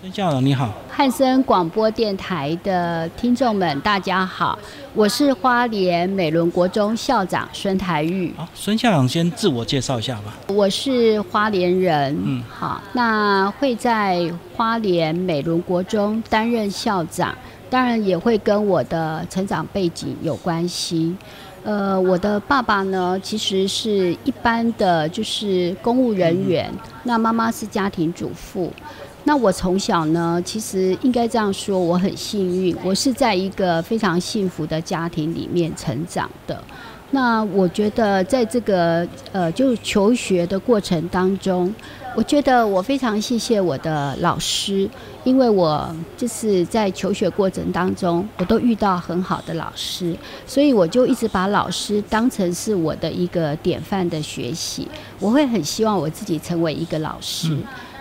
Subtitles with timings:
[0.00, 4.56] 孙校长你好，汉森广播电台的听众们，大家好，
[4.94, 8.32] 我是花莲美伦国中校长孙台玉。
[8.36, 10.32] 好，孙校长先自我介绍一下吧。
[10.46, 17.36] 我是花莲人，嗯，好，那会在花莲美伦国中担任校长，
[17.68, 21.16] 当然也会跟我的成长背景有关系。
[21.64, 26.72] 呃，我的爸爸呢，其实是一般的就是公务人员，
[27.02, 28.72] 那妈妈是家庭主妇。
[29.24, 36.62] 那我从小呢，其实应该这样说，我很幸运，我是在一个非常幸福的家庭里面成长的。
[37.10, 41.74] 那我觉得在这个呃，就求学的过程当中，
[42.14, 44.88] 我觉得我非常谢谢我的老师，
[45.24, 50.14] 因为我就是在求学过程当中，我都遇到很好的老师，
[50.46, 54.86] 所以我就一直把老师当成是我的一个典范的学习。
[55.18, 57.56] 我会很希望我自己成为一个老师。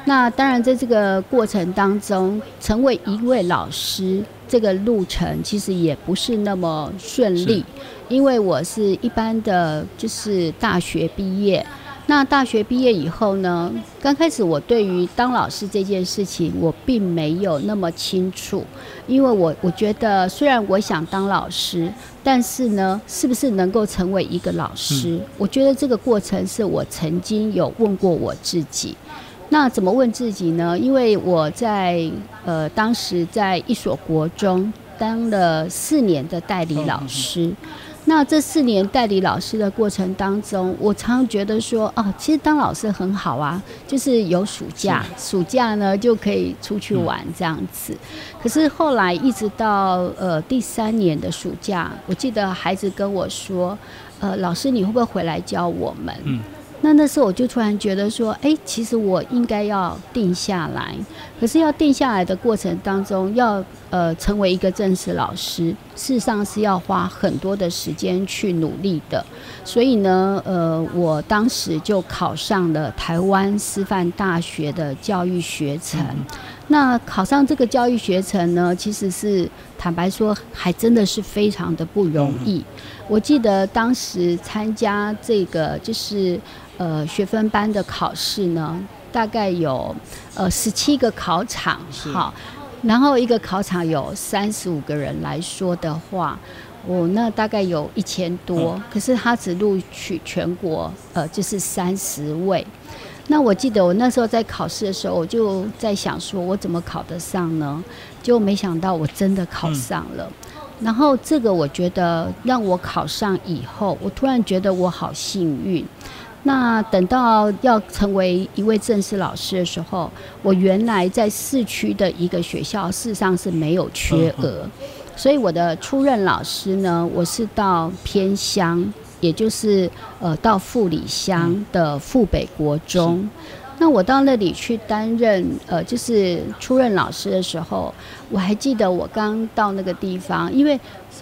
[0.08, 7.66] 那当然，在这个过程当中，成为一位老师，这个路程其实也不是那么顺利，
[8.08, 11.66] 因为我是一般的就是大学毕业。
[12.10, 13.70] 那大学毕业以后呢，
[14.02, 18.64] 刚开始我对于当老师这件事情，我并没有那么清楚，
[19.08, 21.92] 因为我我觉得虽然我想当老师，
[22.24, 28.96] 但是呢，是不是能够成为一个老师，我觉得这个过程是我曾经有问过我自己。
[29.50, 30.78] 那怎么问自己呢？
[30.78, 32.10] 因为我在
[32.46, 37.54] 呃当时在一所国中当了四年的代理老师，
[38.06, 47.96] 那这四年代理老师的过程当中，我常常觉得说，哦，其实当老师很好啊，就是有暑假，暑假呢就可以出去玩这样子。
[48.42, 53.78] 可是后来一直到呃第三年的暑假，我记得孩子跟我说，
[54.20, 56.14] 呃，老师你会不会回来教我们？
[56.82, 60.96] 那那时候我就突然觉得说，哎，其实我应该要定下来。
[61.40, 69.24] 可是要定下来的过程当中，要呃成为一个正式老师，事实上是要花很多的时间去努力的。
[69.64, 76.00] 所以呢，呃，我当时就考上了台湾师范大学的教育学程。
[76.70, 82.64] 那考上这个教育学程呢，其实是坦白说，还真的是非常的不容易。
[83.08, 86.38] 我记得当时参加这个就是
[86.78, 88.78] 呃学分班的考试呢，
[89.12, 89.96] 大概有
[90.36, 91.80] 呃十七个考场，
[92.14, 92.34] 好，
[92.82, 96.38] 然后一个考场有三十五个人来说的话，
[96.86, 102.66] 我那大概有一千多，可是他只录取全国呃就是三十位。
[103.30, 107.84] 那我记得我那时候在考试的时候，我就在想说，我怎么考得上呢？
[108.24, 110.32] 就没想到我真的考上了。
[110.80, 115.86] 然后这个我觉得让我考上以后，我突然觉得我好幸运。
[116.48, 120.10] 那等到要成为一位正式老师的时候，
[120.42, 124.66] 我原来在市区的一个学校，事实上是没有缺额，
[125.16, 128.94] 所以我的初任老师呢，我是到偏乡。
[129.20, 133.28] 也就是呃，到富里乡的富北国中，
[133.80, 137.94] 那我到那里去担任呃，就是出任老师的时候，
[138.30, 140.80] 我还记得我刚到那个地方，因为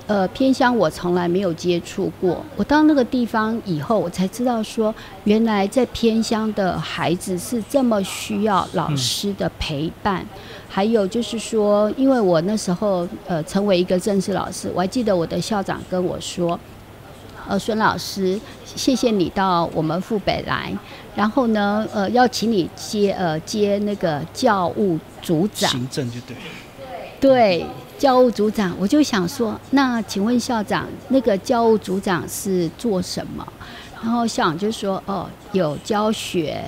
[0.07, 4.95] 呃偏乡我从来没有接触过，我到那个地方以后，我才知道说，
[5.25, 10.25] 原来在偏乡的孩子是这么需要老师的陪伴，
[10.69, 16.57] 还有就是说，因为我那时候呃成为一个正式老师，我还记得我的校长跟我说。
[17.47, 20.75] 呃，孙老师，谢谢你到我们富北来，
[21.15, 26.35] 然后呢，呃，要请你接呃接那个教务组长，行政就对，
[27.19, 27.65] 对，
[27.97, 33.47] 教务组长，我就想说，那请问校长，那个教务组长是做什么？
[34.03, 36.63] 然后校长就说，哦，有教学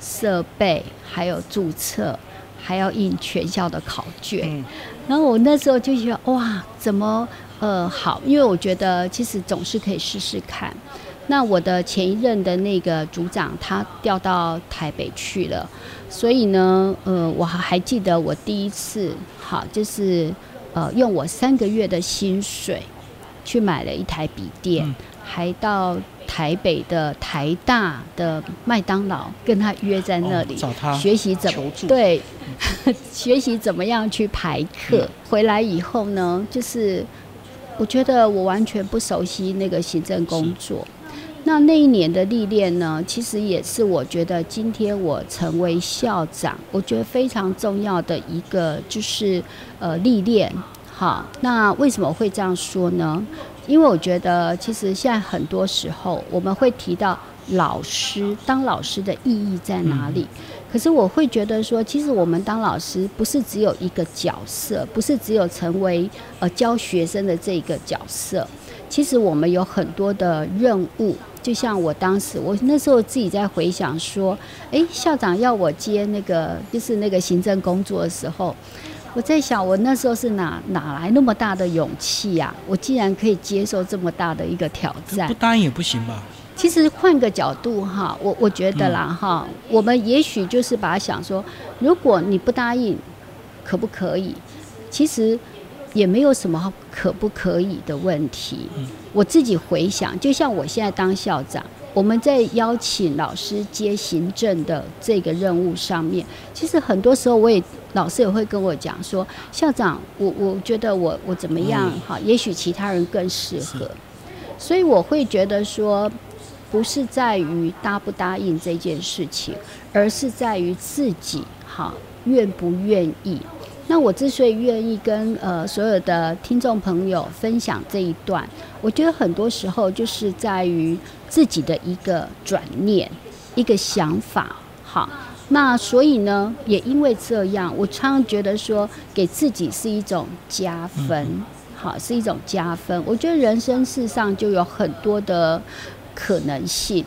[0.00, 2.18] 设备，还有注册，
[2.58, 4.64] 还要印全校的考卷。
[5.06, 7.28] 然后我那时候就觉得，哇，怎么？
[7.60, 10.74] 呃，好，因为我觉得其实总是可以试试看。
[11.30, 15.64] 那我的前一任的那个组长他调到台北去了，
[16.08, 20.34] 所以呢，呃，我还记得我第一次，好，就是
[20.74, 22.82] 呃，用我三个月的薪水
[23.44, 24.92] 去买了一台笔电，
[25.22, 25.96] 还到
[26.26, 32.20] 台北的台大的麦当劳跟他约在那里找他学习怎么对，
[33.12, 35.08] 学习怎么样去排课。
[35.28, 37.06] 回来以后呢，就是。
[37.78, 40.86] 我觉得我完全不熟悉那个行政工作，
[41.44, 49.42] 那那一年的历练呢，其实也是我觉得今天我成为校长，我觉得非常重要的一个就是
[49.78, 50.52] 呃历练。
[50.92, 53.24] 好，那为什么会这样说呢？
[53.66, 57.18] 因为我觉得其实现在很多时候我们会提到
[57.52, 60.26] 老师当老师的意义在哪里？
[60.70, 66.08] 可是我会觉得说，其实我们当老师不是只有一个角色，不是只有成为
[66.38, 68.46] 呃教学生的这个角色。
[68.90, 74.36] 其实我们有很多的任务，就像我当时，我那时候自己在回想说，
[74.72, 78.54] 诶，校长要我接那个就是那个行政工作的时候，
[79.14, 82.52] 我在想，我那时候是哪哪来那么大的勇气呀？
[82.66, 86.20] 我竟然可以接受这么大的一个挑战，不答应也不行吧？
[86.56, 91.44] 其实换个角度哈，我我觉得啦哈，我们也许就是把它想说，
[91.78, 92.98] 如果你不答应，
[93.64, 94.34] 可不可以？
[94.90, 95.38] 其实。
[95.92, 98.68] 也没有什么可不可以的问题。
[99.12, 107.62] 我自己回想，就像我现在当校长，我们在邀请老师接行政的这个任务上面，其实很多时候我也
[107.94, 112.18] 老师也会跟我讲说，校长，我我觉得我我怎么样哈？
[112.20, 113.90] 也许其他人更适合。
[114.56, 116.08] 所以我会觉得说，
[116.70, 119.54] 不是在于答不答应这件事情，
[119.92, 121.92] 而是在于自己哈
[122.26, 123.40] 愿不愿意。
[123.90, 128.48] 那我之所以愿意跟呃所有的听众朋友分享这一段，
[128.80, 130.96] 我觉得很多时候就是在于
[131.28, 133.10] 自己的一个转念、
[133.56, 134.54] 一个想法。
[134.84, 135.10] 好，
[135.48, 141.26] 那所以呢，也因为这样，我常常觉得说，给自己是一种加分，
[141.74, 143.02] 好，是一种加分。
[143.04, 145.60] 我觉得人生世上就有很多的
[146.14, 147.04] 可能性。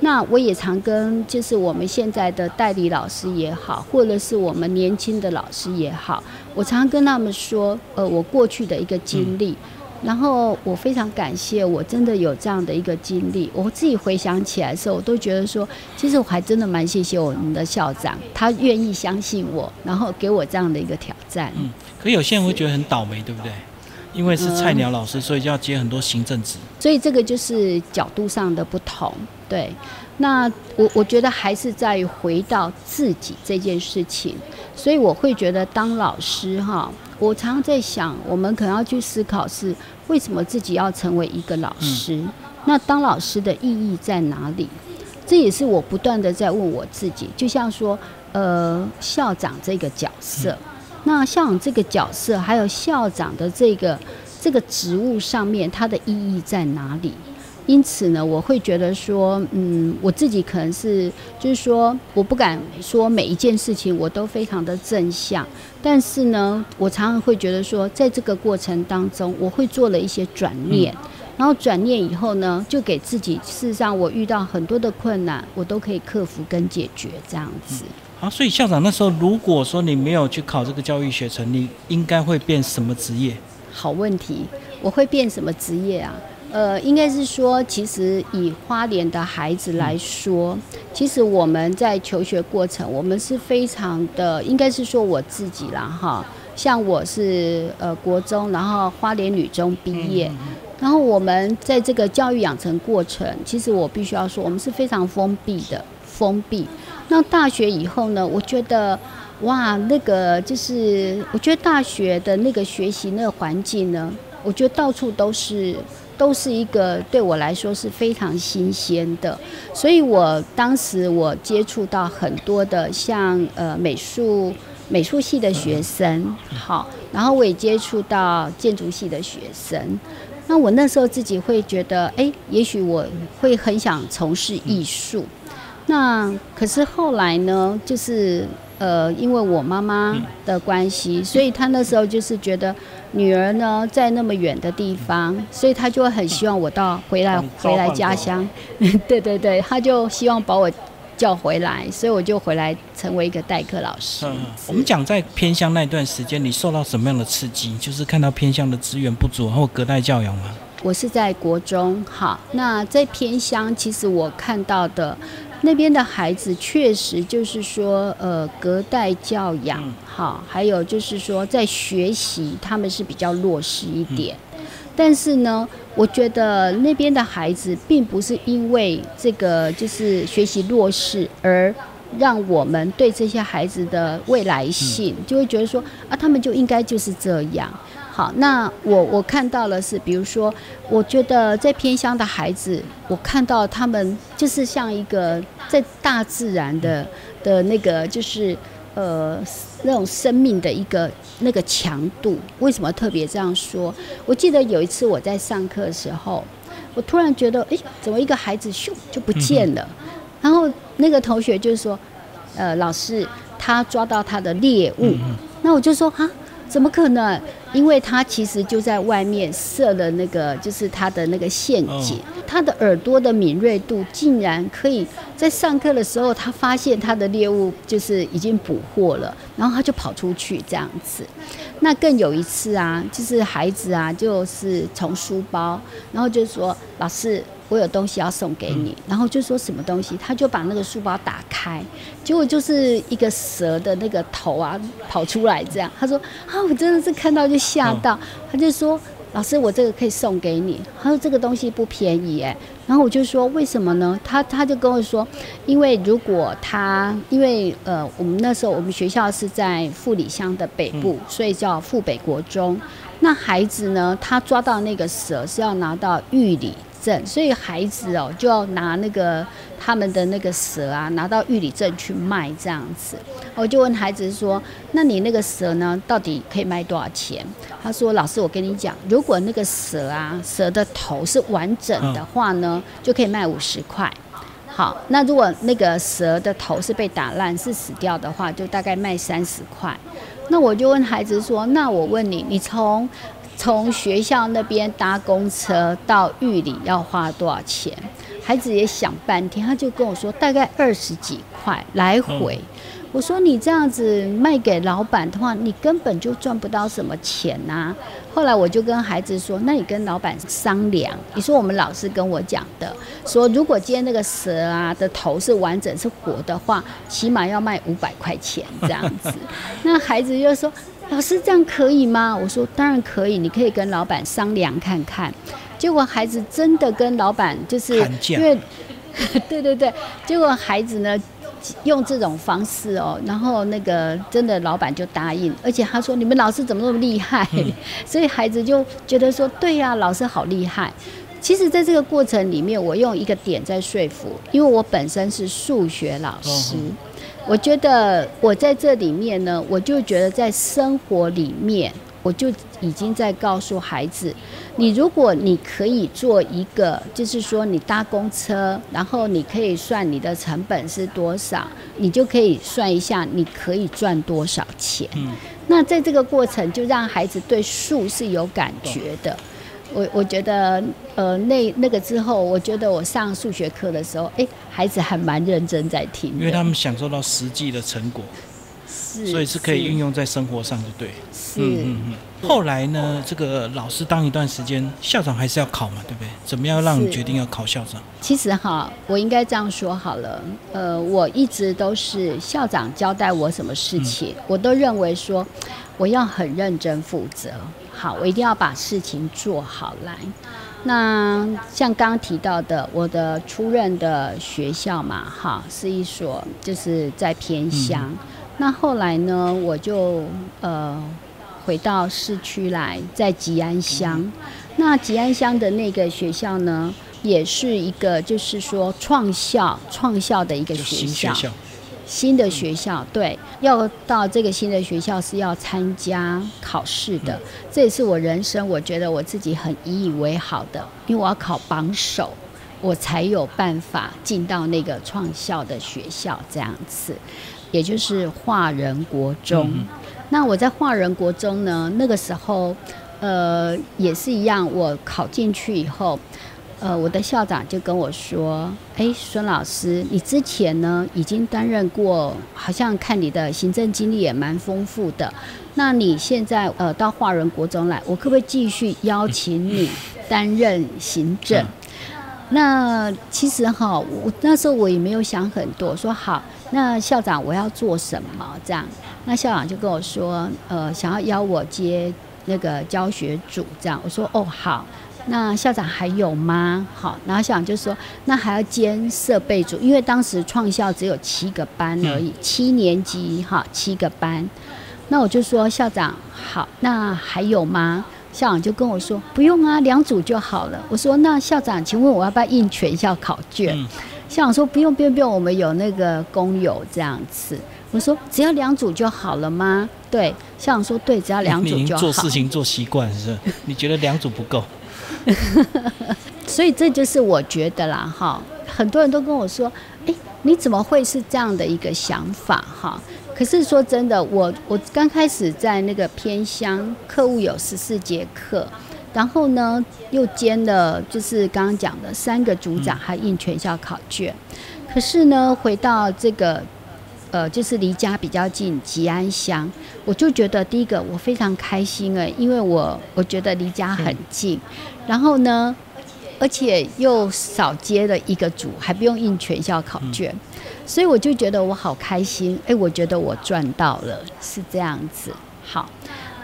[0.00, 6.22] 那我也常跟，就是我们现在的代理老师也好，或者是我们年轻的老师也好，
[6.54, 9.56] 我常跟他们说，呃，我过去的一个经历，
[10.02, 13.50] 然后我非常感谢，我真的有这样的一个经历。
[13.54, 15.66] 我自己回想起来的时候，我都觉得说，
[15.96, 21.50] 其实我还真的蛮谢谢我们的校长，他愿意相信我，然后给我这样的一个挑战。
[21.56, 23.50] 嗯，可有些人会觉得很倒霉，对不对？
[24.16, 26.56] 因为是菜鸟老师，所以就要接很多行政职。
[26.80, 29.12] 所以这个就是角度上的不同。
[29.48, 29.70] 对，
[30.16, 34.34] 那我我觉得还是在于回到自己这件事情，
[34.74, 39.72] 所以我会觉得当老师哈，我常常在想，我们可能要去思考是
[40.08, 42.20] 为什么自己要成为一个老师？
[42.64, 44.68] 那当老师的意义在哪里？
[45.24, 47.28] 这也是我不断的在问我自己。
[47.36, 47.96] 就像说，
[48.32, 50.56] 呃，校长这个角色，
[51.06, 53.96] 那校长这个角色，还有校长的这个
[54.40, 57.12] 这个职务上面，它的意义在哪里？
[57.66, 65.46] 因此呢，我会觉得说，嗯，我自己可能是，就是说，我不敢说每一件事情我都非常的正向，
[65.80, 70.92] 但是呢，我常常会觉得说，在这个过程当中，我会做了一些转念，
[71.36, 77.84] 然后转念以后呢，就给自己，事实上我遇到很多的困难，我都可以克服跟解决这样子。
[78.18, 83.36] 好，所以校长那时候，如果说你没有去考这个教育学程，你应该会变什么职业？
[83.70, 84.46] 好问题，
[84.80, 86.14] 我会变什么职业啊？
[86.50, 90.56] 呃，应该是说，其实以花莲的孩子来说，
[90.94, 96.24] 其实我们在求学过程，我们是非常的，应该是说我自己啦，哈，
[96.54, 100.32] 像我是呃国中，然后花莲女中毕业，
[100.80, 106.66] 然后我们在这个教育养成过程，其实我必须要说，我们是非常封闭的，封闭。
[107.08, 108.98] 那大学以后呢，我觉得，
[109.42, 114.12] 哇，那个就是，我觉得大学的那个学习那个环境呢，
[114.42, 115.76] 我觉得到处都是。
[116.18, 119.38] 都是一个对我来说是非常新鲜的，
[119.74, 124.50] 所以我当时我接触到很多的像呃美术
[124.88, 130.00] 美术系的学生，好，然后我也接触到建筑系的学生，
[130.46, 133.04] 那我那时候自己会觉得，哎，也许我
[133.38, 135.22] 会很想从事艺术，
[135.86, 138.46] 那可是后来呢，就是
[138.78, 142.74] 呃因为我妈妈的关系，所以她那时候就是觉得。
[143.12, 148.46] 女儿呢，在那么远的地方，所以她就会很希望我到回来回来家乡。
[149.08, 150.70] 对对对，她就希望把我
[151.16, 154.26] 叫回来，所以我就回来成为一个代课老师。
[154.66, 157.74] 我们讲在偏乡那段时间，你受到什么样的刺激？
[157.78, 160.50] 就是看到偏乡的资源不足，然后隔代教养吗？
[160.82, 165.16] 我是在国中，好，那在偏乡，其实我看到的。
[165.62, 174.36] 那边的孩子确实就是说，呃，隔代教养，好，还有就是说，在学习他们是比较弱势一点。
[174.94, 181.74] 但是呢，我觉得那边的孩子并不是因为这个就是学习弱势而
[182.18, 187.68] 让我们对这些孩子的未来性就会觉得说啊，他们就应该就是这样。
[188.16, 190.52] 好，那我我看到了是，比如说，
[190.88, 197.06] 我觉得在偏乡的孩子，我看到他们就是像一个在大自然的
[197.44, 198.56] 的那个，就是
[198.94, 199.38] 呃
[199.82, 202.38] 那种生命的一个那个强度。
[202.60, 203.94] 为什么特别这样说？
[204.24, 206.42] 我记得有一次我在上课的时候，
[206.94, 209.86] 我突然觉得，哎，怎么一个孩子咻就不见了？
[210.40, 211.98] 然后那个同学就说。
[212.58, 215.12] 呃，老师他抓到他的猎物，
[215.60, 216.26] 那我就说哈，
[216.68, 217.40] 怎么可能？
[217.72, 222.18] 因为他其实就在外面设了那个，就是他的那个陷阱。
[222.46, 225.06] 他的耳朵的敏锐度竟然可以
[225.36, 231.24] 在上课的时候，他发现他的猎物就是已经捕获了，然后他就跑出去这样子。
[231.80, 235.80] 那更有一次啊，就是孩子啊，就是从书包，
[236.12, 237.42] 然后就说老师。
[237.68, 241.82] 我有东西要送给你，然后就说什么东西，他就把那个书包打开，
[242.22, 245.90] 结果就是一个蛇的那个头啊跑出来，这样。
[245.98, 248.18] 他说啊，我真的是看到就吓到，
[248.50, 249.00] 他就说
[249.32, 252.56] 老师，我这个可以送给你，他说这个东西不便宜哎，
[252.86, 254.18] 然后我就说为什么呢？
[254.22, 255.26] 他他就跟我说，
[255.66, 262.80] 因为如果他因为呃我们那时候我们学校是在富里乡的北部，所以叫富北国中，
[263.20, 266.72] 那孩子呢他抓到那个蛇是要拿到狱里。
[267.24, 269.46] 所以孩子哦就要拿那个
[269.78, 273.16] 他们的那个蛇啊，拿到玉里镇去卖这样子。
[273.54, 277.44] 我就问孩子说：“那你那个蛇呢，到底可以卖多少钱？”
[277.82, 284.12] 他说：“老师，我跟你讲，如果那个蛇啊，蛇的头是完整的话呢，就可以卖五十块。
[284.66, 289.96] 好，那如果那个蛇的头是被打烂、是死掉的话，就大概卖三十块。
[290.48, 293.08] 那我就问孩子说：那我问你，你从……
[293.56, 297.92] 从学校那边搭公车到玉里要花多少钱？
[298.44, 302.58] 孩子也想半天，他就跟我说大概二十几块来回。
[303.12, 307.94] 我说你这样子卖给老板的话，你根本就赚不到什么钱呐。
[308.34, 311.16] 后来我就跟孩子说，那你跟老板商量。
[311.34, 312.94] 你说我们老师跟我讲的，
[313.24, 319.32] 说如果今天那个蛇啊的头是完整是活的话，起码要卖五百块钱这样子。
[319.82, 320.70] 那孩子就说。
[321.10, 322.36] 老师，这样可以吗？
[322.36, 325.32] 我说当然可以，你可以跟老板商量看看。
[325.78, 327.96] 结果孩子真的跟老板就是
[328.28, 328.58] 因为，
[329.48, 329.92] 对对对，
[330.26, 331.16] 结果孩子呢
[331.84, 337.46] 用这种方式哦，然后那个真的老板就答应，而且他说你们老师怎么那么厉害？
[338.04, 340.92] 所以孩子就觉得说对呀，老师好厉害。
[341.38, 346.74] 其实，在这个过程里面，我用一个点在说服，因为我本身是数学老师。
[347.48, 351.92] 我觉得我在这里面呢，我就觉得在生活里面，
[352.24, 354.34] 我就已经在告诉孩子，
[354.74, 361.64] 你如果你可以做一个，就是说你搭公车，然后你可以算你的成本是多少，
[361.98, 365.08] 你就可以算一下你可以赚多少钱。
[365.14, 365.32] 嗯，
[365.68, 369.36] 那在这个过程就让孩子对数是有感觉的。
[369.96, 370.82] 我我觉得，
[371.14, 378.22] 呃，那那个之后，我觉得我上数学课的时候，哎，孩子还蛮认真在听，因为他们享受到实际的成果，
[378.86, 381.08] 是，所以是可以运用在生活上，就对。
[381.32, 382.14] 是，嗯嗯嗯。
[382.46, 386.28] 后来呢，这个老师当一段时间，校长还是要考嘛，对不对？
[386.44, 388.02] 怎么样让你决定要考校长？
[388.20, 390.42] 其实哈，我应该这样说好了，
[390.74, 395.44] 呃，我一直都是校长交代我什么事情，我都认为说
[395.96, 397.50] 我要很认真负责。
[397.96, 400.14] 好，我一定要把事情做好来。
[400.84, 408.14] 那像刚刚提到的，我的出任的学校嘛，哈，是一所就是在偏乡。
[408.58, 410.24] 那后来呢，我就
[410.60, 411.02] 呃
[411.64, 414.30] 回到市区来，在吉安乡。
[414.76, 421.34] 那吉安乡的那个学校呢，也是一个就是说创校创校的一个学校。
[422.06, 427.38] 新的学校对，要到这个新的学校是要参加考试的，
[427.70, 432.32] 这也是我人生我觉得我自己很引以为豪的，因为我要考榜首，
[432.80, 437.12] 我才有办法进到那个创校的学校这样子，
[437.72, 439.68] 也就是华人国中。
[440.30, 442.74] 那我在华人国中呢，那个时候，
[443.18, 446.16] 呃，也是一样，我考进去以后。
[446.86, 455.34] 呃，我的校长就跟我说：“哎，孙老师，你之前呢已经担任过，好像看你的行政经历也蛮丰富的。
[455.74, 459.90] 那你现在呃到华人国中来，我可不可以继续邀请你
[460.30, 461.66] 担任行政？
[462.50, 466.40] 那其实哈，我那时候我也没有想很多，说好，
[466.70, 468.56] 那校长我要做什么？
[468.64, 468.86] 这样，
[469.24, 472.12] 那校长就跟我说，呃，想要邀我接
[472.44, 474.86] 那个教学组，这样，我说哦好。”
[475.28, 476.86] 那校长还有吗？
[476.94, 484.48] 好，然后校长就说，那还要兼设备组，因为当时创校只有七个班而已，七年级哈，七个班。
[485.08, 488.04] 那我就说校长好，那还有吗？
[488.32, 490.80] 校长就跟我说不用啊，两组就好了。
[490.88, 493.76] 我说那校长，请问我要不要印全校考卷？
[494.28, 497.58] 校长说不用不用不用，我们有那个工友这样子。
[497.92, 499.88] 我说只要两组就好了吗？
[500.10, 502.00] 对，校长说对，只要两组就好。
[502.00, 503.36] 做事情做习惯是？
[503.64, 504.62] 你觉得两组不够？
[506.46, 509.70] 所以这就是我觉得啦，哈，很多人都跟我说，
[510.06, 512.64] 哎，你怎么会是这样的一个想法？
[512.80, 513.00] 哈，
[513.34, 518.66] 可是说真的，我我刚开始在那个偏乡，课务有十四节课，
[519.12, 524.34] 然后呢又兼了就是刚刚讲的三个组长，还印全校考卷。
[524.92, 526.62] 可是呢，回到这个
[527.36, 529.70] 呃，就是离家比较近吉安乡，
[530.06, 534.58] 我就觉得第一个我非常开心哎，因为我我觉得离家很近，
[535.06, 535.76] 然后呢。
[536.38, 540.30] 而且又少接了一个组，还不用印全校考卷，
[540.84, 542.58] 所以我就觉得我好开心。
[542.66, 545.32] 哎，我觉得我赚到了，是这样子。
[545.64, 545.88] 好，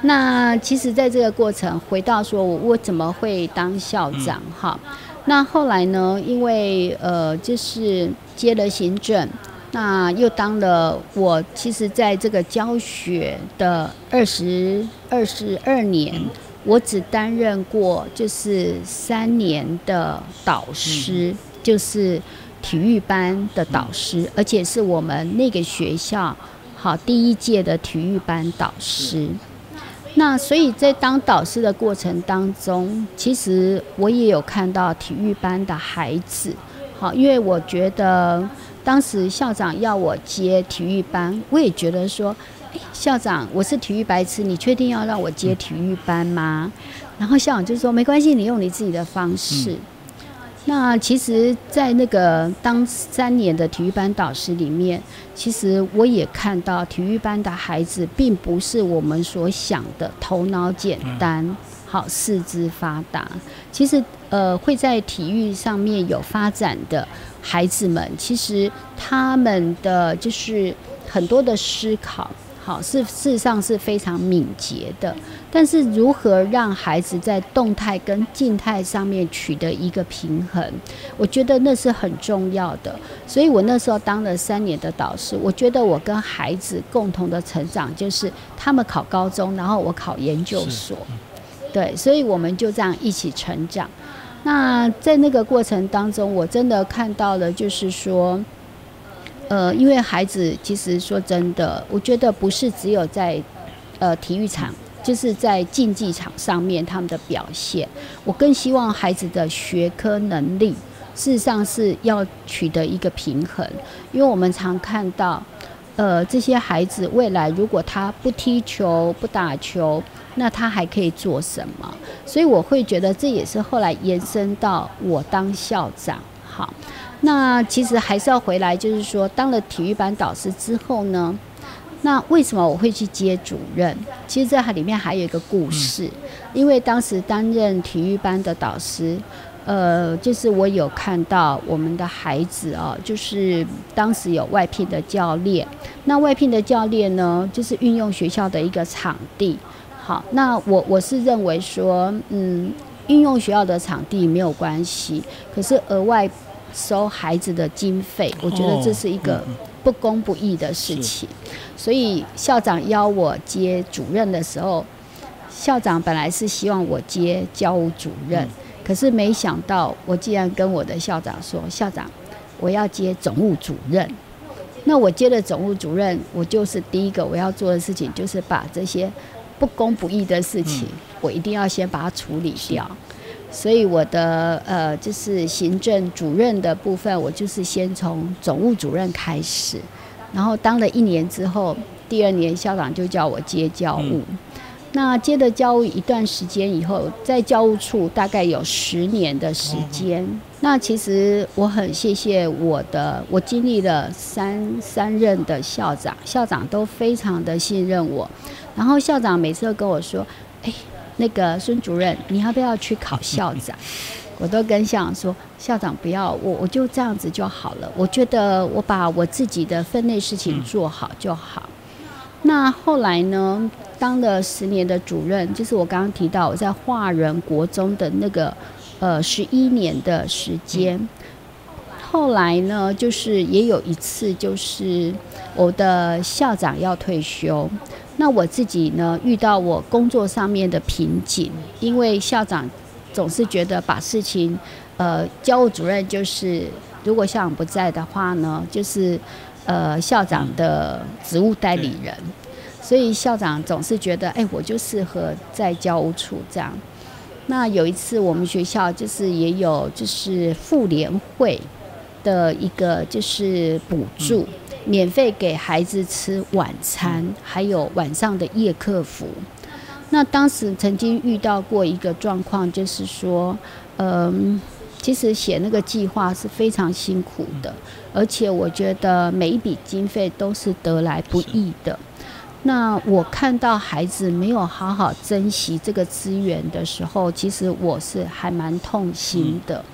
[0.00, 4.40] 那其实，在这个过程，回到说我我怎么会当校长？
[4.58, 4.80] 哈，
[5.26, 6.18] 那后来呢？
[6.26, 9.28] 因为呃，就是接了行政，
[9.72, 16.14] 那又当了我，其实在这个教学的二十二十二年。
[16.64, 22.22] 我只担任过就是三年的导师，就是
[22.62, 26.36] 体育班的导师，而且是我们那个学校
[26.76, 29.26] 好第一届的体育班导师。
[30.14, 36.54] 那所以在当导师的过程当中，其实我也有看到体育班的孩子，
[36.96, 38.48] 好，因为我觉得
[38.84, 42.34] 当时校长要我接体育班，我也觉得说。
[42.94, 46.72] 校长，我是体育白痴，你确定要让我接体育班吗？
[47.18, 49.76] 然后校长就说没关系，你用你自己的方式。
[50.64, 54.98] 那其实，在那个当三年的体育班导师里面，
[55.34, 63.30] 其实我也看到体育班的孩子，并不是我们所想的头脑简单、好四肢发达。
[63.70, 67.06] 其实，呃，会在体育上面有发展的
[67.42, 70.74] 孩子们，其实他们的就是
[71.06, 72.30] 很多的思考。
[72.64, 75.12] 好，是事实上是非常敏捷的，
[75.50, 80.64] 但是如何让孩子在动态跟静态上面取得一个平衡，
[81.16, 82.94] 我觉得那是很重要的。
[83.26, 90.96] 所以我那时候当了三年的导师，我觉得我跟孩子共同的成长就是他们考高中，然后我考研究所，
[91.72, 93.90] 对，所以我们就这样一起成长。
[94.44, 98.40] 那在那个过程当中，我真的看到了，就是说。
[99.48, 103.38] 呃，因为孩子其实说真的，我觉得不是只有在
[103.98, 107.86] 呃体育场，就是在竞技场上面他们的表现。
[108.24, 110.70] 我更希望孩子的学科能力，
[111.14, 113.68] 事实上是要取得一个平衡。
[114.10, 115.42] 因为我们常看到，
[115.96, 120.02] 呃，这些孩子未来如果他不踢球、不打球，
[120.36, 121.94] 那他还可以做什么？
[122.24, 126.18] 所以我会觉得这也是后来延伸到我当校长。
[126.44, 126.72] 好。
[127.24, 131.32] 那其实还是要回来，就是说，当了体育班导师之后呢，
[132.00, 133.96] 那为什么我会去接主任？
[134.26, 136.10] 其实这里面还有一个故事，
[136.52, 139.16] 因为当时担任体育班的导师，
[139.64, 145.66] 呃，就是我有看到我们的孩子啊，就是当时有外聘的教练，
[146.04, 149.58] 那外聘的教练呢，就是运用学校的一个场地。
[150.02, 152.72] 好，那我我是认为说，嗯，
[153.06, 155.22] 运用学校的场地没有关系，
[155.54, 156.28] 可是额外。
[156.74, 159.44] 收孩子的经费，我觉得这是一个
[159.84, 161.28] 不公不义的事情。
[161.76, 164.82] 所以校长邀我接主任的时候，
[165.50, 168.48] 校长本来是希望我接教务主任，
[168.84, 172.10] 可是没想到我竟然跟我的校长说：“校长，
[172.60, 174.08] 我要接总务主任。”
[174.84, 179.10] 那我接了总务主任，我就是第一个我要做的事情，就是把这些
[179.58, 180.88] 不公不义的事情，
[181.20, 182.84] 我一定要先把它处理掉。
[183.52, 189.78] 所以我的呃，就是行政主任的部分，我就是先从总务主任开始，
[190.32, 191.76] 然后当了一年之后，
[192.08, 194.22] 第二年校长就叫我接教务。
[194.92, 200.26] 那接了教务一段时间以后，在教务处大概有十年的时间。
[200.60, 208.30] 那其实我很谢谢我的，我经历了三三任的校长，校长都非常的信任我。
[208.76, 210.26] 然后校长每次都跟我说
[210.64, 210.72] ：“哎。”
[211.18, 213.76] 那个孙主任，你要不要去考校长？
[214.40, 217.92] 我都跟校长说，校长不要，我我就这样子就好了。
[217.94, 221.68] 我觉得我把我自己的分内事情做好就好。
[222.44, 223.70] 那后来呢，
[224.02, 228.52] 当了十年的主任，就是我刚刚提到我在华人国中的那个
[228.98, 231.08] 呃十一年的时间。
[232.10, 235.14] 后来呢，就是也有一次，就是
[235.54, 237.70] 我的校长要退休。
[238.16, 242.68] 那我自己呢，遇到我工作上面的瓶颈，因为校长
[243.12, 244.58] 总是觉得把事情，
[244.96, 246.66] 呃，教务主任就是
[247.04, 249.16] 如果校长不在的话呢，就是
[249.64, 252.12] 呃校长的职务代理人，
[252.82, 256.76] 所以校长总是觉得，哎，我就适合在教务处这样。
[257.46, 261.60] 那有一次我们学校就是也有就是妇联会，
[262.22, 264.46] 的一个就是补助，
[264.84, 269.26] 免费给孩子吃晚餐，还有晚上的夜客服。
[270.10, 273.56] 那当时曾经遇到过一个状况，就是说，
[273.96, 274.60] 嗯，
[275.00, 277.74] 其实写那个计划是非常辛苦的，
[278.12, 281.98] 而且我觉得每一笔经费都是得来不易的。
[282.64, 289.84] 那我看到孩子没有好好珍惜这个资源的时候，其实我是还蛮痛心的。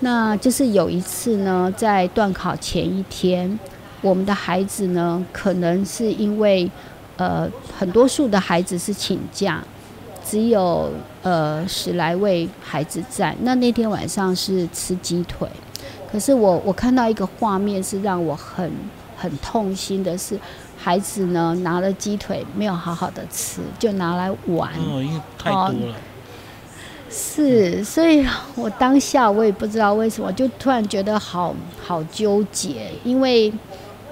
[0.00, 3.58] 那就是有一次呢，在断考前一天，
[4.00, 6.70] 我们的孩子呢，可能是因为
[7.18, 7.46] 呃
[7.78, 9.62] 很多数的孩子是请假，
[10.24, 13.36] 只有呃十来位孩子在。
[13.42, 15.46] 那那天晚上是吃鸡腿，
[16.10, 18.72] 可是我我看到一个画面是让我很
[19.18, 20.40] 很痛心的是。
[20.82, 24.72] 孩子呢，拿了鸡腿没有好好的吃，就拿来玩。
[24.76, 25.94] 哦，因为太多了。
[27.10, 32.90] 是，所以我当下我也不知道为什么，就突然觉得好好纠结。
[33.04, 33.52] 因为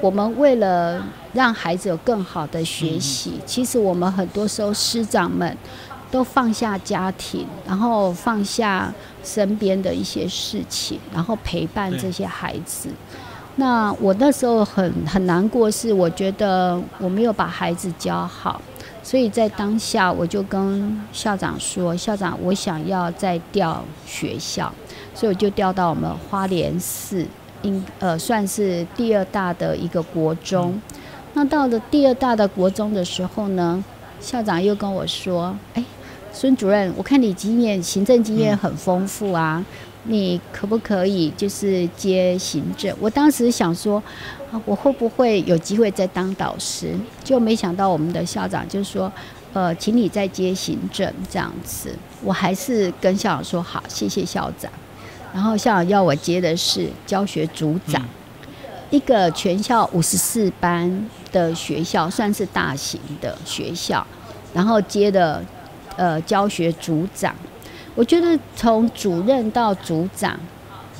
[0.01, 1.03] 我们为了
[1.33, 5.57] 让孩子有更好的学习，其实我们很多时候师长们
[6.11, 8.93] 都放下家庭，然后放下
[9.25, 12.91] 身边的一些事情，然后陪伴这些孩子。
[13.61, 18.63] 那我那时候很很难过，是我觉得我没有把孩子教好，
[19.03, 24.73] 所以在当下我就跟校长说：“校长，我想要再调学校，
[25.13, 27.27] 所以我就调到我们花莲市，
[27.63, 30.81] 应呃算是第二大的一个国中。
[31.35, 33.83] 那到了第二大的国中的时候呢，
[34.21, 35.85] 校长又跟我说：‘哎，
[36.33, 39.65] 孙主任，我看你经验行政经验很丰富啊。’
[40.11, 42.97] 你可不可以就是接行政？
[42.99, 44.03] 我当时想说，
[44.51, 46.95] 啊，我会不会有机会再当导师？
[47.23, 49.13] 就没想到我们的校长就说，
[49.53, 51.95] 呃，请你再接行政这样子。
[52.25, 54.73] 我还是跟校长说好，谢谢校长。
[55.35, 58.03] 然后校长要我接的是教学组长，
[58.89, 64.07] 一个全校五十四班的学校，算是大型的学校，
[64.55, 65.45] 然后接的
[65.97, 67.37] 呃教学组长。
[67.99, 70.39] 我觉得从主任到组长，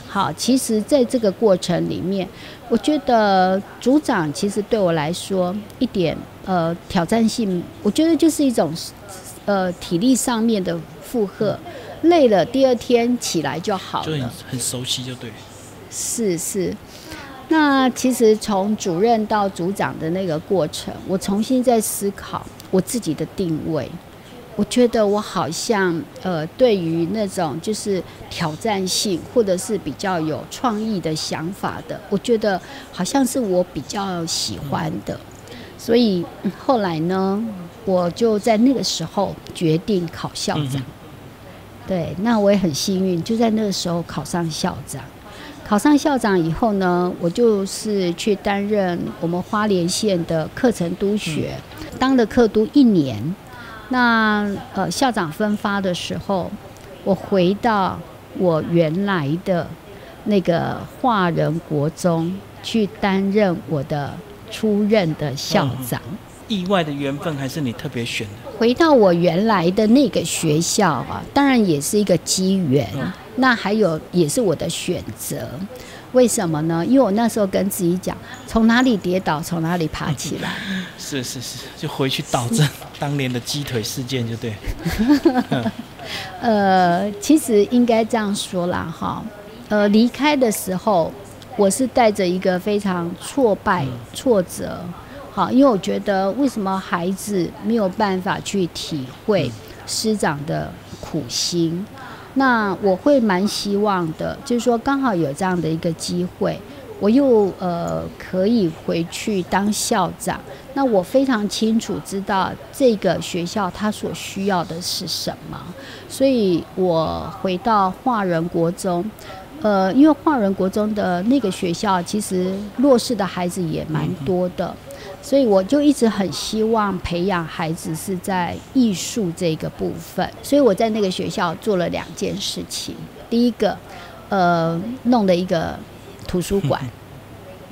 [0.09, 2.29] 好，其实在这个过程里面，
[2.69, 8.75] 我觉得组长其实对我来说一点呃挑战性，我觉得就是一种
[9.45, 11.57] 呃体力上面的负荷，
[12.03, 15.31] 累了第二天起来就好了，就很很熟悉就对。
[15.93, 16.75] 是是，
[17.47, 23.89] 那其实从主任到组长的那个过程，我重新在思考我自己的定位。
[24.59, 35.17] 我觉得我好像呃，对于那种就是挑战性或者是比较有创意的想法的，我觉得好像是我比较喜欢的。
[35.79, 36.27] 所以
[36.59, 37.41] 后来呢，
[37.85, 40.83] 我就在那个时候决定考校长。
[41.87, 45.01] 对，那我也很幸运，就在那个时候考上校长。
[45.65, 51.55] 考上校长以后呢，我就是去担任我们花莲县的课程督学，
[51.97, 53.23] 当了课督一年。
[53.91, 56.51] 那呃，校长分发的时候，
[57.05, 57.99] 我回到
[58.39, 59.67] 我原来的
[60.25, 64.15] 那个华人国中去担任我的
[64.51, 66.01] 出任的校长。
[66.49, 68.51] 意外的缘分还是你特别选的？
[68.59, 72.89] 回到我原来的那个学校啊，当然也是一个机缘。
[73.37, 75.49] 那还有也是我的选择。
[76.13, 76.85] 为什么呢？
[76.85, 78.17] 因为我那时候跟自己讲，
[78.47, 80.55] 从哪里跌倒，从哪里爬起来。
[80.99, 82.67] 是是是，就回去导正
[82.99, 84.55] 当年的鸡腿事件，就对。
[86.41, 89.23] 呃，其实应该这样说啦，哈。
[89.69, 91.13] 呃，离开的时候，
[91.57, 94.81] 我是带着一个非常挫败、挫折。
[95.31, 99.51] 好，因为我觉得，为什么孩子没有办法去体会
[99.87, 101.87] 师长的苦心？
[102.35, 106.59] 那我会蛮希望的，就是说刚好有这样的一个机会，
[107.01, 110.41] 我又呃可以回去当校长。
[110.75, 115.59] 那我非常清楚知道这个学校它所需要的是什么，
[116.09, 119.05] 所以我回到华人国中，
[119.61, 124.73] 呃，因为华人国中的那个学校其实弱势的孩子也蛮多的。
[125.21, 132.95] 所以我就一直很希望培养孩子是在艺术这个部分，所以我在那个学校做了两件事情。
[133.29, 133.77] 第一个，
[134.31, 135.79] 呃，弄了一个
[136.27, 136.81] 图书馆，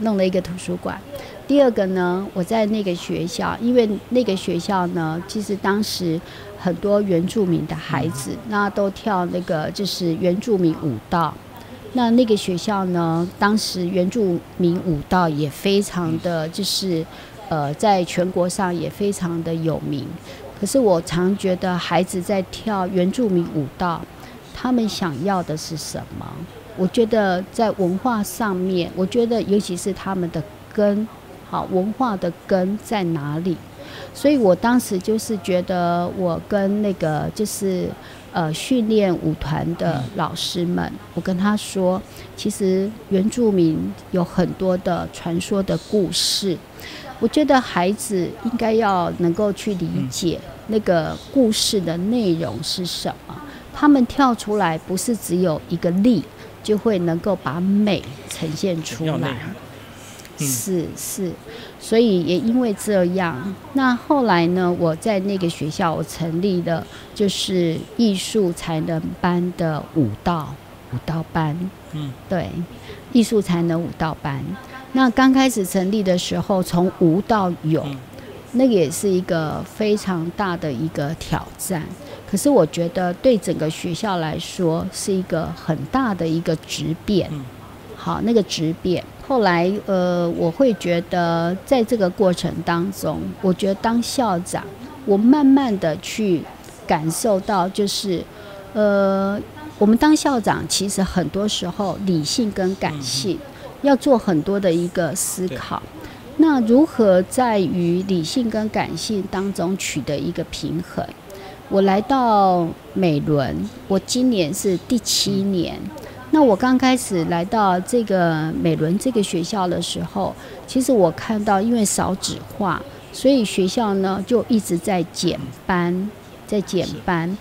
[0.00, 1.00] 弄了一个图书馆。
[1.46, 6.20] 第二个呢，我在那个学校，因为那个学校呢，其实当时
[6.58, 11.32] 很多原住民的孩子，那都跳那个就是原住民舞蹈。
[11.92, 17.06] 那那个学校呢，当时原住民舞蹈也非常的就是。
[17.48, 20.06] 呃，在全国上也非常的有名。
[20.58, 24.00] 可是我常觉得，孩子在跳原住民舞蹈，
[24.54, 26.26] 他们想要的是什么？
[26.78, 31.06] 我觉得在文化上面，我觉得尤其是他们的根，
[31.48, 33.56] 好文化的根在哪里？
[34.12, 37.88] 所以我当时就是觉得，我跟那个就是
[38.36, 42.00] 呃训练舞团的老师们，我跟他说，
[42.36, 46.54] 其实原住民有很多的传说的故事，
[47.18, 53.34] 我觉得孩子应该要能够去理解那个故事的内容是什么。
[53.72, 56.22] 他们跳出来不是只有一个力，
[56.62, 59.34] 就会能够把美呈现出来。
[60.38, 61.32] 是是，
[61.80, 70.54] 所以也因为这样，那后来呢，我在那个学校我成立了就是艺术才能班的舞蹈
[70.92, 71.58] 舞蹈班。
[71.92, 72.50] 嗯，对，
[73.12, 74.44] 艺术才能舞蹈班。
[74.92, 77.86] 那刚开始成立的时候，从无到有，
[78.52, 81.82] 那个也是一个非常大的一个挑战。
[82.28, 87.30] 可是我觉得对整个学校来说是一个很大的一个质变。
[87.94, 89.02] 好，那个质变。
[89.28, 94.62] 后来，呃，我会觉得在这个过程当中，我觉得当校长，
[95.04, 96.42] 我慢慢的去
[96.86, 98.22] 感受到，就是，
[98.72, 99.36] 呃，
[99.78, 103.36] 我们当校长其实很多时候理性跟感性
[103.82, 105.82] 要做很多的一个思考。
[106.36, 111.04] 那如何在于理性跟感性当中取得一个平衡？
[111.68, 115.80] 我来到美伦，我今年是第七年。
[116.36, 120.34] 那我刚开始来到这个美伦这个学校的时候，
[120.66, 122.78] 其实我看到，因为少纸化，
[123.10, 126.10] 所以学校呢就一直在减班，
[126.46, 127.34] 在减班。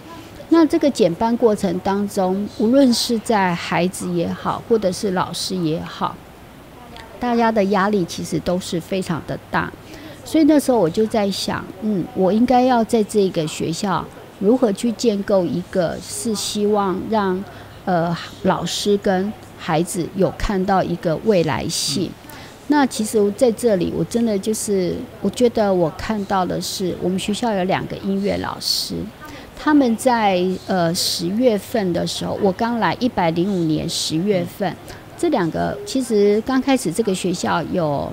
[0.47, 6.15] 那这个减班过程当中，无论是在孩子也好，或者是老师也好，
[7.19, 9.69] 大家的压力其实都是非常的大。
[10.23, 14.05] 所以那时候我就在想，嗯，我应该要在这个学校
[14.39, 17.43] 如何去建构一个，是希望让。
[17.86, 22.10] 呃，老师跟孩子有看到一个未来性。
[22.67, 28.95] 那其实在这里，我真的就是，我觉得我看到的是，我们学校有两个音乐老师，
[29.56, 34.76] 他们在呃十月份的时候，我刚来一百零五年十月份，
[35.15, 38.12] 这两个其实刚开始这个学校有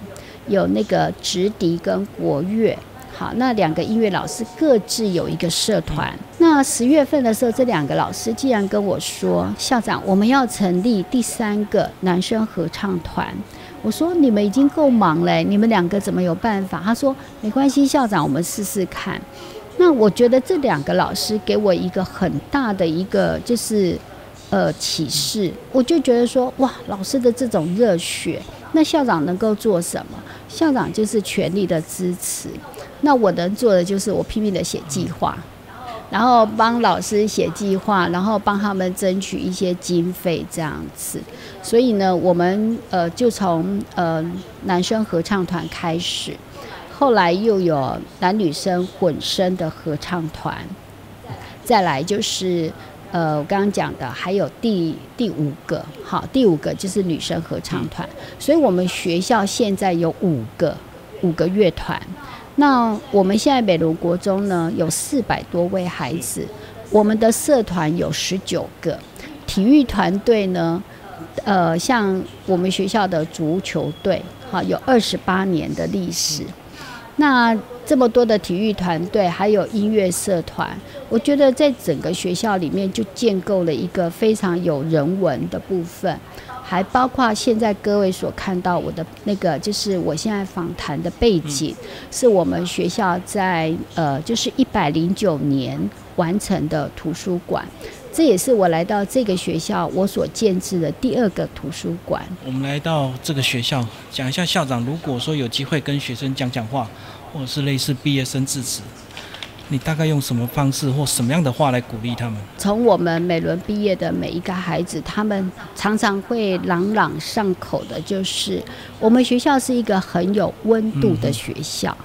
[0.49, 2.77] 有那个直笛跟国乐。
[3.15, 6.13] 好，那两个音乐老师各自有一个社团。
[6.39, 13.29] 那十月份的时候，这两个老师竟然跟我说：“校长，我们要成立第三个男生合唱团。”
[13.83, 19.21] 我说：“你们已经够忙嘞，你们两个怎么有办法？”他说：“没关系，校长，我们试试看。”
[19.77, 23.97] 那我觉得这两个老师给我一个很大的一个就是
[24.51, 28.41] 呃启示，我就觉得说：“哇，老师的这种热血，
[28.73, 30.19] 那校长能够做什么？
[30.49, 32.49] 校长就是全力的支持。”
[33.03, 35.37] 那我能做的就是我拼命的写计划，
[36.11, 41.21] 然后帮老师写计划，然后帮他们争取一些经费这样子。
[41.63, 44.25] 所以呢，我们呃就从呃
[44.65, 46.33] 男生合唱团开始，
[46.97, 50.57] 后来又有男女生混声的合唱团，
[51.65, 52.71] 再来就是
[53.11, 58.09] 呃我刚刚讲的还有第第五个，好，第五个就是女生合唱团。
[58.39, 60.77] 所以我们学校现在有五个
[61.23, 62.01] 五个乐团。
[62.57, 66.47] 那我们现在美罗国中呢，有四百多位孩子，
[66.91, 68.99] 我们的社团有十九个，
[69.47, 70.83] 体育团队呢，
[71.45, 76.45] 呃，像我们学校的足球队，哈，有二十八年的历史。
[77.17, 80.77] 那这么多的体育团队，还有音乐社团，
[81.09, 86.19] 我觉得在整个学校里面就建构了一个非常有人文的部分。
[86.73, 91.77] 还包括现在各位所看到我的那个，就是我现在访谈的背景，
[92.11, 95.79] 是我们学校在呃，就是一百零九年
[96.17, 97.63] 完成的图书馆，
[98.11, 102.25] 这也是我来到这个学校我所建制的第二个图书馆。
[102.43, 106.89] 我们来到这个学校，讲一下校长，如果说有机会跟学生讲讲话，
[107.35, 108.81] 或者是类似毕业生致辞。
[109.73, 112.39] 你大概用什么方式或什么样的话来鼓励他们？
[112.59, 118.63] 从我们美伦毕业的每一个孩子，他们常常会朗朗上口的，就是
[119.01, 121.97] 我们学校是一个很有温度的学校。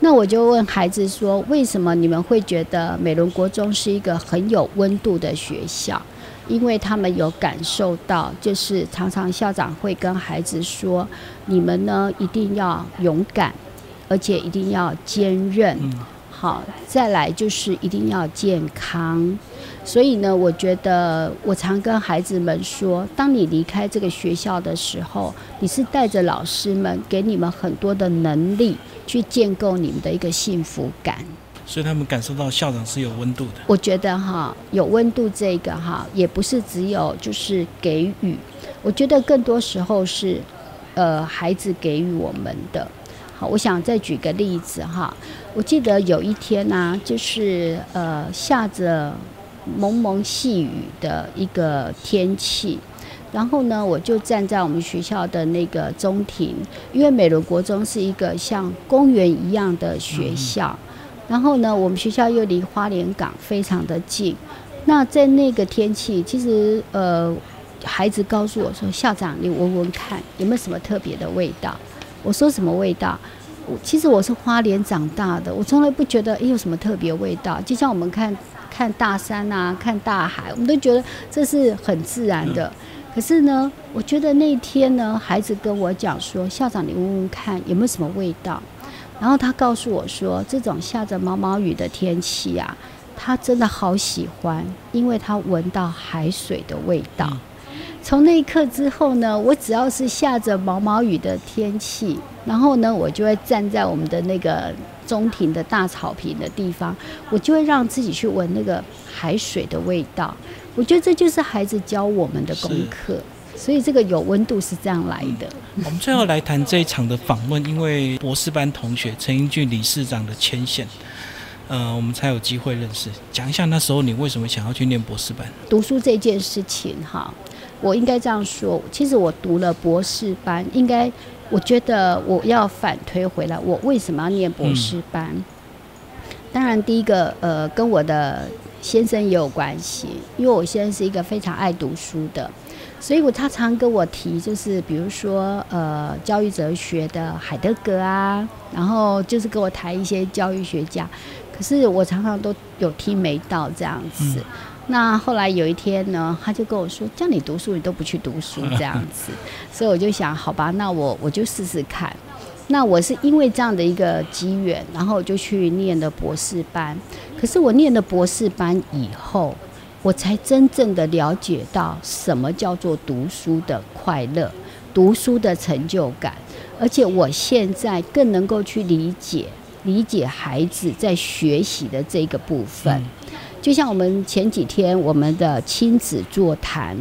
[0.00, 6.02] 那我就问孩子说：为什么你们会觉得美伦国中是一个很有温度的学校？
[6.48, 11.06] 因为他们有感受到，就是常常校长会跟孩子说：
[11.46, 13.54] 你们呢一定要勇敢，
[14.08, 15.78] 而且一定要坚韧。
[16.42, 19.38] 好，再来就是一定要健康，
[19.84, 28.76] 所以呢，我觉得我常跟孩子们说，当你离开这个学校的时候，你是带着老师们给你们很多的能力，
[29.06, 31.24] 去建构你们的一个幸福感。
[31.64, 33.60] 所以他们感受到校长是有温度的。
[33.68, 38.36] 我觉得哈，有温度这个哈，也不是只有就是给予，
[38.82, 40.40] 我觉得更多时候是，
[40.94, 42.88] 呃，孩子给予我们的。
[43.42, 45.12] 好，我想再举个例子哈，
[45.52, 49.12] 我记得有一天呢，就是呃下着
[49.76, 52.78] 蒙蒙细雨的一个天气。
[53.32, 56.54] 然后呢，我就站在我们学校的那个中庭，
[56.92, 60.78] 因为美伦国中是一个像公园一样的学校。
[61.26, 64.36] 然后呢，我们学校又离花莲港非常的近。
[64.84, 67.34] 那在那个天气，其实呃，
[67.82, 71.74] 孩子告诉我说：“校长，你闻闻看，有没有什么特别的味道？”
[72.22, 73.18] 我说：“什么味道？”
[73.66, 77.60] 我其实我是花莲长大的，我从来不觉得有什么特别味道。
[77.60, 78.36] 就像我们看
[78.68, 82.72] 看大山啊，看大海，我们都觉得这是很自然的。
[83.14, 88.60] 可是呢，我觉得那天呢，孩子跟我讲说：“校长，你问问看有没有什么味道？”
[89.20, 92.76] 然后他告诉我说：“这种下着毛毛雨的天气啊，
[93.16, 97.30] 他真的好喜欢，因为他闻到海水的味道。”
[98.02, 104.72] 从那一刻之后呢，我只要是下着毛毛雨的天气，然后呢，我就会站在我们的那个
[105.06, 106.94] 中庭的大草坪的地方，
[107.30, 110.34] 我就会让自己去闻那个海水的味道。
[110.74, 113.20] 我觉得这就是孩子教我们的功课，
[113.54, 115.46] 所以这个有温度是这样来的。
[115.84, 120.86] 我们最后来谈这一场的访问，因为博士班同学陈英俊理事长的牵线，
[121.68, 123.08] 呃，我们才有机会认识。
[123.30, 125.46] 讲一下那时候你为什么想要去念博士班？
[125.68, 127.32] 读书这件事情，哈，
[127.82, 128.80] 我应该这样说。
[128.90, 131.12] 其实我读了博士班，应该
[131.50, 135.30] 我觉得我要反推回来，我为什么要念博士班？
[136.52, 138.48] 当然，第一个，呃，跟我的。
[138.82, 142.50] 先生也有关系，因为我先生是一个非常爱读书的，
[142.98, 151.08] 所以我他常跟我提，就是比如说呃教育哲学的海德格啊，然后就是跟我谈一些教育学家，
[151.56, 154.42] 可是我常常都有听没到这样子。
[154.88, 159.32] 那后来有一天呢，他就跟我说，叫你读书你都不去读书 这样子，
[159.72, 162.14] 所以我就想，好吧，那我我就试试看。
[162.68, 166.98] 那我是因为这样的一个机缘，然后我就去念了博士班。
[167.38, 169.54] 可是我念了博士班以后，
[170.02, 174.50] 我才真正的了解到什么叫做读书的快乐、
[174.94, 176.34] 读书的成就感。
[176.80, 179.46] 而且我现在更能够去理解、
[179.84, 183.02] 理解孩子在学习的这个部分。
[183.62, 186.98] 就像我们前几天我们的亲子座谈。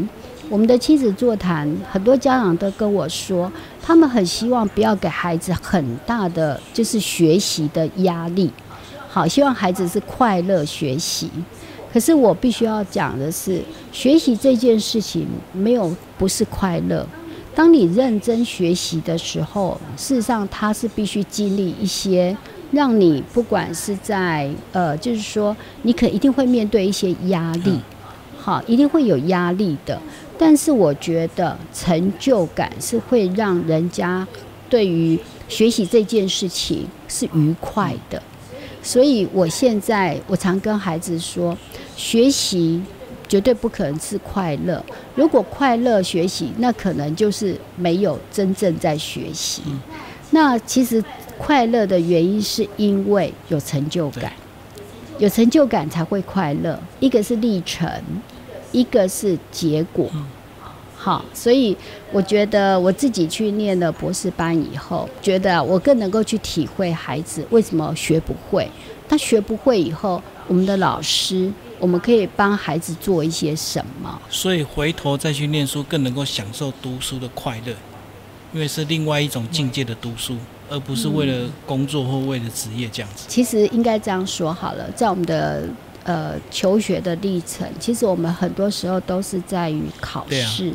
[0.48, 3.50] 我们的亲子座谈，很多家长都跟我说，
[3.82, 8.52] 他们很希望不要给孩子很大的就是学习的压力，
[9.08, 11.30] 好，希望孩子是快乐学习。
[11.94, 13.62] 可是我必须要讲的是，
[13.94, 17.08] 学习这件事情没有不是快乐。
[17.56, 22.36] 当你认真学习的时候，事实上它是必须经历一些
[22.72, 27.80] 让你不管是在呃，就是说你可一定会面对一些压力，
[28.38, 30.02] 好，一定会有压力的。
[30.38, 34.28] 但是我觉得成就感是会让人家
[34.70, 38.22] 对于学习这件事情是愉快的，
[38.82, 41.56] 所以我现在我常跟孩子说，
[41.96, 42.82] 学习
[43.28, 44.84] 绝对不可能是快乐。
[45.14, 49.62] 如果快乐学习，那可能就是没有真正在学习。
[50.32, 51.04] 那其实
[51.42, 54.32] 快乐的原因是因为有成就感，
[55.18, 56.80] 有成就感才会快乐。
[57.00, 57.90] 一个是历程。
[58.72, 60.10] 一个是结果，
[60.96, 61.76] 好，所以
[62.14, 68.66] 我觉得我自己去念了博士班以后，觉得我更能够去体会孩子为什么学不会。
[69.10, 74.18] 他学不会以后，我们的老师，我们可以帮孩子做一些什么？
[74.30, 77.74] 所以回头再去念书，更能够享受读书的快乐，
[78.54, 80.38] 因为是另外一种境界的读书，
[80.72, 83.26] 而不是为了工作或为了职业这样子。
[83.28, 85.64] 其实应该这样说好了，在我们的。
[86.04, 90.74] 呃，求学的历程，其实我们很多时候都是在于考试，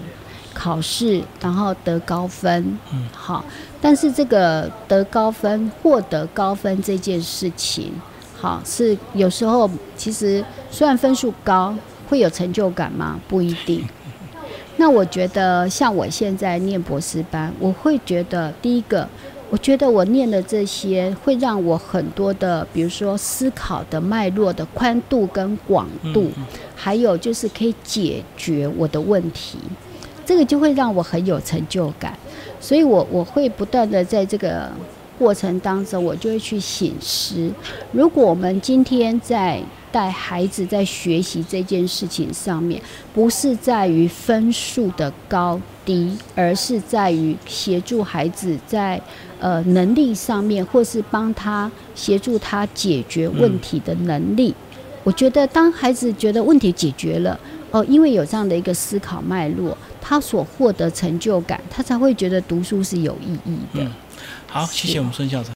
[0.54, 3.44] 考试，然后得高分，嗯，好。
[3.80, 7.92] 但是这个得高分、获得高分这件事情，
[8.36, 11.74] 好，是有时候其实虽然分数高，
[12.08, 13.18] 会有成就感吗？
[13.26, 13.84] 不一定。
[14.78, 19.08] 那我觉得，像我现在念博士班，我会觉得第一个。
[19.48, 26.28] 我觉得我念的这些会让我很多的，比如说思考的脉络的宽度跟广度，
[26.74, 29.56] 还有就是可以解决我的问题，
[30.24, 32.18] 这个就会让我很有成就感。
[32.60, 34.68] 所以我我会不断的在这个
[35.16, 37.48] 过程当中，我就会去醒思：
[37.92, 42.82] 如果我们今天在带孩子在学习这件事情上面，
[43.14, 49.00] 不是在于分数的高低，而是在于协助孩子在。
[49.38, 54.54] 呃能力上面，或是帮他协助他解决问题的能力。
[55.04, 57.38] 我觉得当孩子觉得问题解决了，
[57.70, 63.86] 哦，因为有这样的一个思考脉络，他所获得成就感，他才会觉得读书是有意义的。
[64.48, 65.44] 好，谢谢我们孙校长。